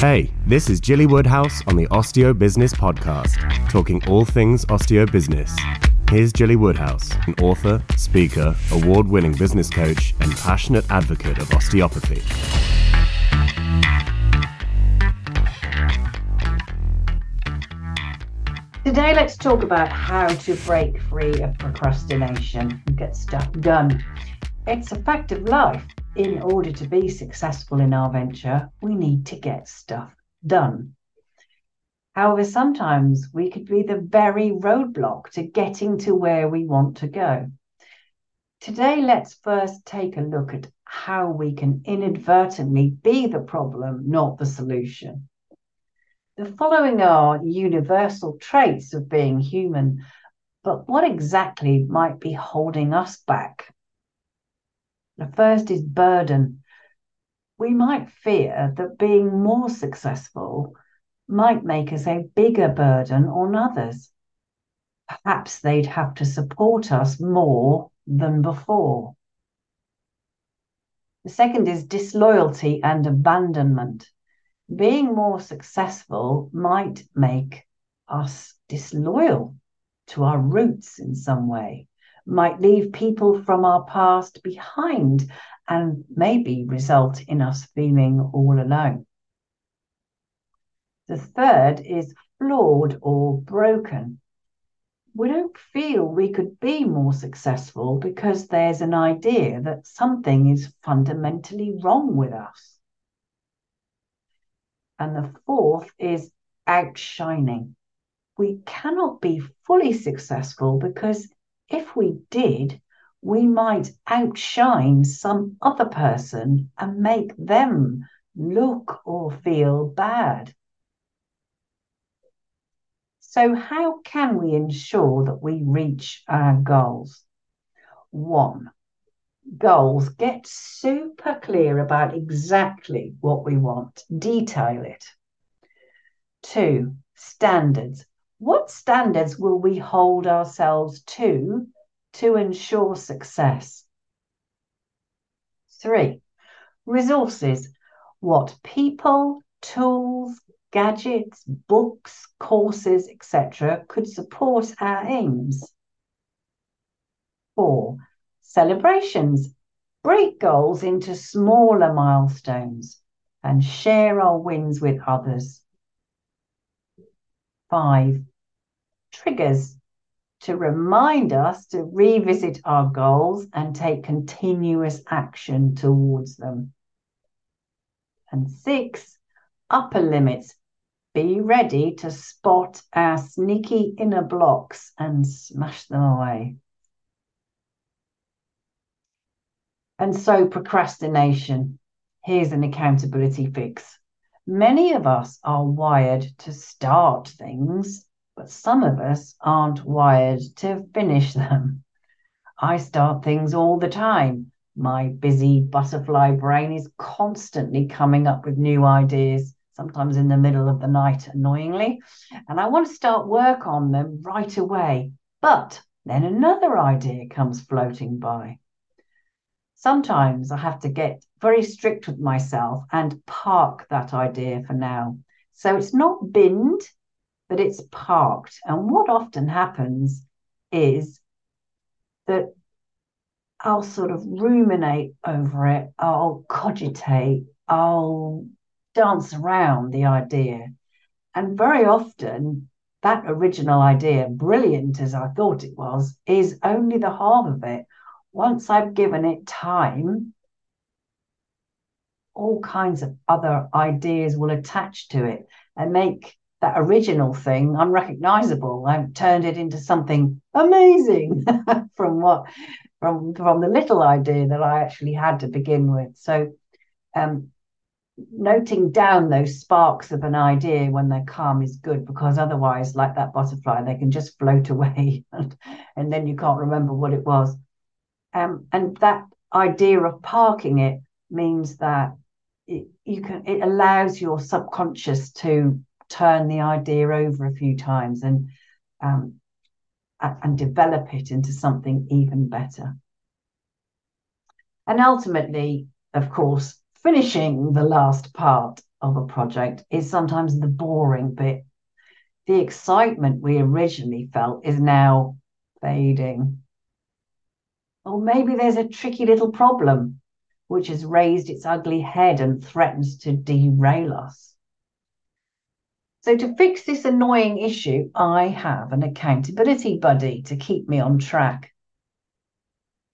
Hey, 0.00 0.32
this 0.46 0.70
is 0.70 0.80
Gilly 0.80 1.04
Woodhouse 1.04 1.60
on 1.66 1.76
the 1.76 1.86
Osteo 1.88 2.32
Business 2.32 2.72
Podcast, 2.72 3.36
talking 3.68 4.02
all 4.08 4.24
things 4.24 4.64
osteo 4.64 5.04
business. 5.12 5.54
Here's 6.08 6.32
Gilly 6.32 6.56
Woodhouse, 6.56 7.10
an 7.26 7.34
author, 7.42 7.84
speaker, 7.98 8.56
award 8.72 9.06
winning 9.06 9.34
business 9.34 9.68
coach, 9.68 10.14
and 10.20 10.34
passionate 10.38 10.90
advocate 10.90 11.36
of 11.36 11.52
osteopathy. 11.52 12.22
Today, 18.86 19.14
let's 19.14 19.36
talk 19.36 19.62
about 19.62 19.90
how 19.90 20.28
to 20.28 20.54
break 20.64 20.98
free 21.02 21.42
of 21.42 21.58
procrastination 21.58 22.82
and 22.86 22.96
get 22.96 23.14
stuff 23.14 23.52
done. 23.60 24.02
It's 24.66 24.92
a 24.92 24.96
fact 25.02 25.30
of 25.32 25.42
life 25.42 25.84
in 26.16 26.42
order 26.42 26.72
to 26.72 26.88
be 26.88 27.08
successful 27.08 27.80
in 27.80 27.94
our 27.94 28.10
venture, 28.10 28.68
we 28.82 28.94
need 28.94 29.26
to 29.26 29.36
get 29.36 29.68
stuff 29.68 30.14
done. 30.44 30.94
However, 32.14 32.42
sometimes 32.42 33.28
we 33.32 33.50
could 33.50 33.66
be 33.66 33.82
the 33.82 34.00
very 34.00 34.50
roadblock 34.50 35.30
to 35.30 35.44
getting 35.44 35.98
to 35.98 36.14
where 36.14 36.48
we 36.48 36.64
want 36.64 36.98
to 36.98 37.06
go. 37.06 37.50
Today, 38.60 39.00
let's 39.00 39.34
first 39.34 39.86
take 39.86 40.16
a 40.16 40.22
look 40.22 40.52
at 40.52 40.68
how 40.84 41.30
we 41.30 41.54
can 41.54 41.82
inadvertently 41.84 42.90
be 42.90 43.28
the 43.28 43.40
problem, 43.40 44.10
not 44.10 44.38
the 44.38 44.46
solution. 44.46 45.28
The 46.36 46.46
following 46.46 47.00
are 47.00 47.40
universal 47.44 48.36
traits 48.38 48.92
of 48.92 49.08
being 49.08 49.38
human, 49.38 50.04
but 50.64 50.88
what 50.88 51.04
exactly 51.04 51.84
might 51.84 52.18
be 52.18 52.32
holding 52.32 52.92
us 52.92 53.18
back? 53.18 53.72
The 55.20 55.30
first 55.36 55.70
is 55.70 55.82
burden. 55.82 56.62
We 57.58 57.74
might 57.74 58.10
fear 58.10 58.72
that 58.78 58.96
being 58.96 59.42
more 59.42 59.68
successful 59.68 60.74
might 61.28 61.62
make 61.62 61.92
us 61.92 62.06
a 62.06 62.24
bigger 62.34 62.70
burden 62.70 63.26
on 63.26 63.54
others. 63.54 64.10
Perhaps 65.06 65.60
they'd 65.60 65.84
have 65.84 66.14
to 66.14 66.24
support 66.24 66.90
us 66.90 67.20
more 67.20 67.90
than 68.06 68.40
before. 68.40 69.14
The 71.24 71.30
second 71.30 71.68
is 71.68 71.84
disloyalty 71.84 72.82
and 72.82 73.06
abandonment. 73.06 74.10
Being 74.74 75.14
more 75.14 75.38
successful 75.38 76.48
might 76.54 77.04
make 77.14 77.68
us 78.08 78.54
disloyal 78.68 79.54
to 80.06 80.24
our 80.24 80.40
roots 80.40 80.98
in 80.98 81.14
some 81.14 81.46
way 81.46 81.88
might 82.26 82.60
leave 82.60 82.92
people 82.92 83.42
from 83.42 83.64
our 83.64 83.84
past 83.84 84.42
behind 84.42 85.30
and 85.68 86.04
maybe 86.08 86.64
result 86.66 87.22
in 87.22 87.40
us 87.40 87.64
feeling 87.74 88.20
all 88.20 88.60
alone. 88.60 89.06
The 91.08 91.16
third 91.16 91.80
is 91.80 92.14
flawed 92.38 92.98
or 93.02 93.40
broken. 93.40 94.20
We 95.14 95.28
don't 95.28 95.56
feel 95.58 96.04
we 96.04 96.32
could 96.32 96.60
be 96.60 96.84
more 96.84 97.12
successful 97.12 97.98
because 97.98 98.46
there's 98.46 98.80
an 98.80 98.94
idea 98.94 99.60
that 99.62 99.86
something 99.86 100.50
is 100.50 100.72
fundamentally 100.82 101.76
wrong 101.82 102.16
with 102.16 102.32
us. 102.32 102.78
And 104.98 105.16
the 105.16 105.34
fourth 105.46 105.90
is 105.98 106.30
outshining. 106.66 107.74
We 108.38 108.60
cannot 108.64 109.20
be 109.20 109.42
fully 109.66 109.92
successful 109.92 110.78
because 110.78 111.28
if 111.70 111.96
we 111.96 112.20
did, 112.30 112.80
we 113.22 113.46
might 113.46 113.92
outshine 114.06 115.04
some 115.04 115.56
other 115.62 115.86
person 115.86 116.70
and 116.76 116.98
make 116.98 117.32
them 117.36 118.06
look 118.36 119.00
or 119.04 119.30
feel 119.30 119.86
bad. 119.86 120.54
So, 123.20 123.54
how 123.54 124.00
can 124.00 124.42
we 124.42 124.54
ensure 124.54 125.24
that 125.24 125.40
we 125.42 125.62
reach 125.64 126.24
our 126.28 126.56
goals? 126.56 127.24
One, 128.10 128.70
goals 129.56 130.08
get 130.08 130.46
super 130.46 131.38
clear 131.40 131.78
about 131.78 132.14
exactly 132.14 133.14
what 133.20 133.44
we 133.44 133.56
want, 133.56 134.02
detail 134.18 134.82
it. 134.82 135.04
Two, 136.42 136.96
standards. 137.14 138.06
What 138.40 138.70
standards 138.70 139.38
will 139.38 139.58
we 139.58 139.76
hold 139.76 140.26
ourselves 140.26 141.02
to 141.02 141.66
to 142.14 142.36
ensure 142.36 142.96
success? 142.96 143.84
Three, 145.82 146.22
resources. 146.86 147.68
What 148.20 148.56
people, 148.64 149.42
tools, 149.60 150.40
gadgets, 150.70 151.44
books, 151.44 152.26
courses, 152.38 153.10
etc., 153.10 153.84
could 153.86 154.08
support 154.08 154.74
our 154.80 155.04
aims? 155.04 155.70
Four, 157.56 157.98
celebrations. 158.40 159.54
Break 160.02 160.40
goals 160.40 160.82
into 160.82 161.14
smaller 161.14 161.92
milestones 161.92 163.02
and 163.42 163.62
share 163.62 164.18
our 164.18 164.38
wins 164.38 164.80
with 164.80 164.98
others. 165.06 165.60
Five, 167.68 168.24
triggers 169.12 169.76
to 170.40 170.56
remind 170.56 171.32
us 171.32 171.66
to 171.66 171.82
revisit 171.82 172.60
our 172.64 172.88
goals 172.88 173.46
and 173.52 173.76
take 173.76 174.04
continuous 174.04 175.02
action 175.08 175.74
towards 175.74 176.36
them. 176.36 176.72
And 178.32 178.50
six, 178.50 179.18
upper 179.68 180.00
limits. 180.00 180.54
Be 181.12 181.40
ready 181.40 181.96
to 181.96 182.10
spot 182.10 182.80
our 182.92 183.18
sneaky 183.18 183.94
inner 183.98 184.22
blocks 184.22 184.92
and 184.96 185.26
smash 185.26 185.86
them 185.86 186.02
away. 186.02 186.56
And 189.98 190.16
so, 190.16 190.46
procrastination. 190.46 191.78
Here's 192.24 192.52
an 192.52 192.62
accountability 192.62 193.46
fix. 193.50 193.98
Many 194.46 194.92
of 194.92 195.06
us 195.06 195.38
are 195.42 195.64
wired 195.64 196.22
to 196.38 196.52
start 196.52 197.28
things 197.28 198.06
but 198.40 198.48
some 198.48 198.82
of 198.82 199.00
us 199.00 199.34
aren't 199.42 199.84
wired 199.84 200.40
to 200.56 200.82
finish 200.94 201.34
them. 201.34 201.84
I 202.58 202.78
start 202.78 203.22
things 203.22 203.52
all 203.52 203.78
the 203.78 203.90
time. 203.90 204.50
My 204.74 205.08
busy 205.08 205.60
butterfly 205.60 206.30
brain 206.36 206.72
is 206.72 206.88
constantly 206.96 207.84
coming 207.84 208.26
up 208.26 208.46
with 208.46 208.56
new 208.56 208.86
ideas, 208.86 209.54
sometimes 209.74 210.16
in 210.16 210.28
the 210.28 210.38
middle 210.38 210.70
of 210.70 210.80
the 210.80 210.86
night, 210.86 211.28
annoyingly. 211.28 212.00
And 212.48 212.58
I 212.58 212.68
want 212.68 212.86
to 212.86 212.94
start 212.94 213.28
work 213.28 213.66
on 213.66 213.92
them 213.92 214.20
right 214.22 214.56
away. 214.56 215.12
But 215.42 215.82
then 216.06 216.24
another 216.24 216.78
idea 216.78 217.28
comes 217.28 217.60
floating 217.60 218.20
by. 218.20 218.58
Sometimes 219.74 220.50
I 220.50 220.56
have 220.56 220.80
to 220.80 220.88
get 220.88 221.22
very 221.42 221.62
strict 221.62 222.06
with 222.06 222.18
myself 222.18 222.84
and 222.90 223.22
park 223.26 223.86
that 223.90 224.14
idea 224.14 224.62
for 224.66 224.72
now. 224.72 225.18
So 225.52 225.76
it's 225.76 225.92
not 225.92 226.32
binned, 226.32 226.80
but 227.50 227.60
it's 227.60 227.82
parked. 227.90 228.60
And 228.64 228.88
what 228.88 229.10
often 229.10 229.48
happens 229.48 230.24
is 230.70 231.20
that 232.28 232.54
I'll 233.58 233.82
sort 233.82 234.12
of 234.12 234.24
ruminate 234.24 235.14
over 235.26 235.66
it, 235.66 235.92
I'll 235.98 236.44
cogitate, 236.48 237.44
I'll 237.68 238.46
dance 238.94 239.34
around 239.34 239.92
the 239.92 240.04
idea. 240.06 240.68
And 241.34 241.58
very 241.58 241.84
often, 241.84 242.70
that 243.02 243.24
original 243.26 243.82
idea, 243.82 244.28
brilliant 244.28 245.00
as 245.00 245.12
I 245.12 245.28
thought 245.28 245.64
it 245.64 245.76
was, 245.76 246.16
is 246.26 246.58
only 246.62 246.98
the 246.98 247.10
half 247.10 247.46
of 247.46 247.64
it. 247.64 247.84
Once 248.32 248.70
I've 248.70 248.94
given 248.94 249.24
it 249.24 249.46
time, 249.46 250.34
all 252.32 252.60
kinds 252.60 253.02
of 253.02 253.16
other 253.26 253.68
ideas 253.74 254.36
will 254.36 254.50
attach 254.50 255.08
to 255.08 255.24
it 255.24 255.48
and 255.76 255.92
make 255.92 256.36
that 256.60 256.74
original 256.76 257.32
thing 257.34 257.76
unrecognizable. 257.76 258.84
I've 258.86 259.14
turned 259.14 259.44
it 259.44 259.56
into 259.56 259.78
something 259.78 260.40
amazing 260.54 261.44
from 261.96 262.20
what 262.20 262.46
from 263.00 263.34
from 263.34 263.60
the 263.60 263.68
little 263.68 264.02
idea 264.02 264.48
that 264.48 264.62
I 264.62 264.82
actually 264.82 265.14
had 265.14 265.40
to 265.40 265.48
begin 265.48 265.92
with. 265.92 266.16
So 266.16 266.52
um, 267.16 267.50
noting 268.32 268.90
down 268.90 269.28
those 269.28 269.60
sparks 269.60 270.12
of 270.12 270.22
an 270.22 270.34
idea 270.34 270.90
when 270.90 271.08
they're 271.08 271.24
calm 271.26 271.62
is 271.62 271.76
good 271.76 272.04
because 272.04 272.38
otherwise, 272.38 272.94
like 272.94 273.14
that 273.14 273.32
butterfly, 273.32 273.82
they 273.82 273.96
can 273.96 274.10
just 274.10 274.38
float 274.38 274.68
away 274.70 275.24
and, 275.32 275.56
and 275.96 276.12
then 276.12 276.26
you 276.26 276.36
can't 276.36 276.60
remember 276.60 276.92
what 276.92 277.12
it 277.12 277.24
was. 277.24 277.56
Um, 278.32 278.66
and 278.72 278.96
that 278.98 279.24
idea 279.52 280.00
of 280.00 280.22
parking 280.22 280.78
it 280.78 281.00
means 281.30 281.78
that 281.78 282.16
it, 282.66 282.86
you 283.04 283.22
can 283.22 283.44
it 283.46 283.62
allows 283.62 284.20
your 284.20 284.38
subconscious 284.38 285.32
to 285.32 285.80
turn 286.10 286.48
the 286.48 286.60
idea 286.60 287.08
over 287.08 287.46
a 287.46 287.54
few 287.54 287.76
times 287.76 288.22
and 288.22 288.50
um, 289.02 289.40
and 290.20 290.58
develop 290.58 291.14
it 291.14 291.30
into 291.30 291.52
something 291.52 292.06
even 292.10 292.48
better. 292.48 292.96
And 294.86 295.00
ultimately, 295.00 295.88
of 296.12 296.30
course, 296.30 296.78
finishing 297.02 297.72
the 297.72 297.84
last 297.84 298.34
part 298.34 298.80
of 299.00 299.16
a 299.16 299.26
project 299.26 299.84
is 299.90 300.10
sometimes 300.10 300.58
the 300.58 300.66
boring 300.66 301.34
bit. 301.34 301.64
The 302.46 302.60
excitement 302.60 303.40
we 303.40 303.58
originally 303.58 304.28
felt 304.32 304.66
is 304.66 304.80
now 304.80 305.36
fading. 305.80 306.62
Or 308.04 308.20
maybe 308.20 308.56
there's 308.56 308.76
a 308.76 308.88
tricky 308.88 309.24
little 309.24 309.52
problem 309.52 310.20
which 310.68 310.88
has 310.88 311.04
raised 311.04 311.50
its 311.50 311.66
ugly 311.66 312.00
head 312.00 312.40
and 312.40 312.62
threatens 312.64 313.18
to 313.18 313.32
derail 313.32 314.12
us. 314.12 314.54
So, 316.30 316.36
to 316.36 316.54
fix 316.54 316.84
this 316.84 317.04
annoying 317.04 317.58
issue, 317.58 318.08
I 318.14 318.46
have 318.46 318.92
an 318.92 319.02
accountability 319.02 319.98
buddy 319.98 320.42
to 320.42 320.54
keep 320.54 320.88
me 320.88 321.00
on 321.00 321.18
track. 321.18 321.72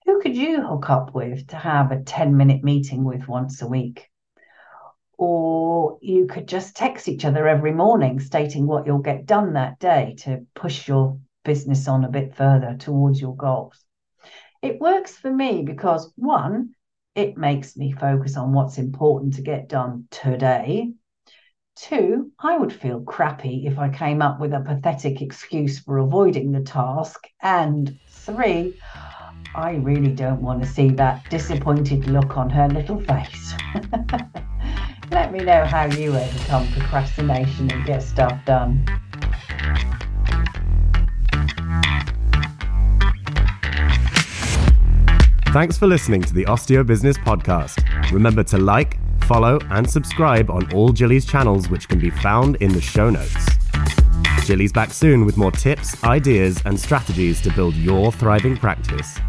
Who 0.05 0.21
could 0.21 0.37
you 0.37 0.61
hook 0.61 0.91
up 0.91 1.15
with 1.15 1.47
to 1.47 1.55
have 1.55 1.91
a 1.91 2.03
10 2.03 2.37
minute 2.37 2.63
meeting 2.63 3.03
with 3.03 3.27
once 3.27 3.63
a 3.63 3.67
week? 3.67 4.11
Or 5.17 5.97
you 5.99 6.27
could 6.27 6.47
just 6.47 6.75
text 6.75 7.07
each 7.07 7.25
other 7.25 7.47
every 7.47 7.71
morning 7.73 8.19
stating 8.19 8.67
what 8.67 8.85
you'll 8.85 8.99
get 8.99 9.25
done 9.25 9.53
that 9.53 9.79
day 9.79 10.13
to 10.19 10.45
push 10.53 10.87
your 10.87 11.19
business 11.43 11.87
on 11.87 12.03
a 12.05 12.11
bit 12.11 12.35
further 12.35 12.75
towards 12.77 13.19
your 13.19 13.35
goals. 13.35 13.83
It 14.61 14.79
works 14.79 15.17
for 15.17 15.33
me 15.33 15.63
because 15.63 16.13
one, 16.17 16.75
it 17.15 17.35
makes 17.35 17.75
me 17.75 17.93
focus 17.93 18.37
on 18.37 18.53
what's 18.53 18.77
important 18.77 19.33
to 19.37 19.41
get 19.41 19.69
done 19.69 20.07
today 20.11 20.93
Two, 21.79 22.31
I 22.39 22.57
would 22.57 22.73
feel 22.73 23.01
crappy 23.01 23.67
if 23.67 23.77
I 23.77 23.89
came 23.89 24.19
up 24.19 24.39
with 24.39 24.51
a 24.51 24.61
pathetic 24.61 25.21
excuse 25.21 25.77
for 25.77 25.99
avoiding 25.99 26.51
the 26.51 26.61
task. 26.61 27.27
And 27.43 27.99
three, 28.09 28.73
I 29.53 29.75
really 29.75 30.11
don't 30.11 30.41
want 30.41 30.63
to 30.63 30.67
see 30.67 30.89
that 30.91 31.29
disappointed 31.29 32.07
look 32.07 32.35
on 32.35 32.49
her 32.49 32.67
little 32.67 32.99
face. 33.01 33.53
Let 35.11 35.31
me 35.31 35.39
know 35.39 35.65
how 35.65 35.85
you 35.85 36.15
overcome 36.15 36.67
procrastination 36.73 37.69
and 37.71 37.85
get 37.85 38.01
stuff 38.01 38.43
done. 38.43 38.83
Thanks 45.53 45.77
for 45.77 45.85
listening 45.85 46.23
to 46.23 46.33
the 46.33 46.45
Osteo 46.45 46.83
Business 46.85 47.19
Podcast. 47.19 48.11
Remember 48.11 48.43
to 48.45 48.57
like, 48.57 48.97
follow, 49.27 49.59
and 49.69 49.87
subscribe 49.89 50.49
on 50.49 50.73
all 50.73 50.91
Gilly's 50.91 51.25
channels, 51.25 51.69
which 51.69 51.87
can 51.87 51.99
be 51.99 52.09
found 52.09 52.55
in 52.57 52.71
the 52.71 52.81
show 52.81 53.09
notes. 53.09 53.45
Gilly's 54.45 54.71
back 54.71 54.91
soon 54.91 55.25
with 55.25 55.35
more 55.35 55.51
tips, 55.51 56.01
ideas, 56.03 56.61
and 56.65 56.79
strategies 56.79 57.41
to 57.41 57.51
build 57.51 57.75
your 57.75 58.11
thriving 58.11 58.55
practice. 58.55 59.19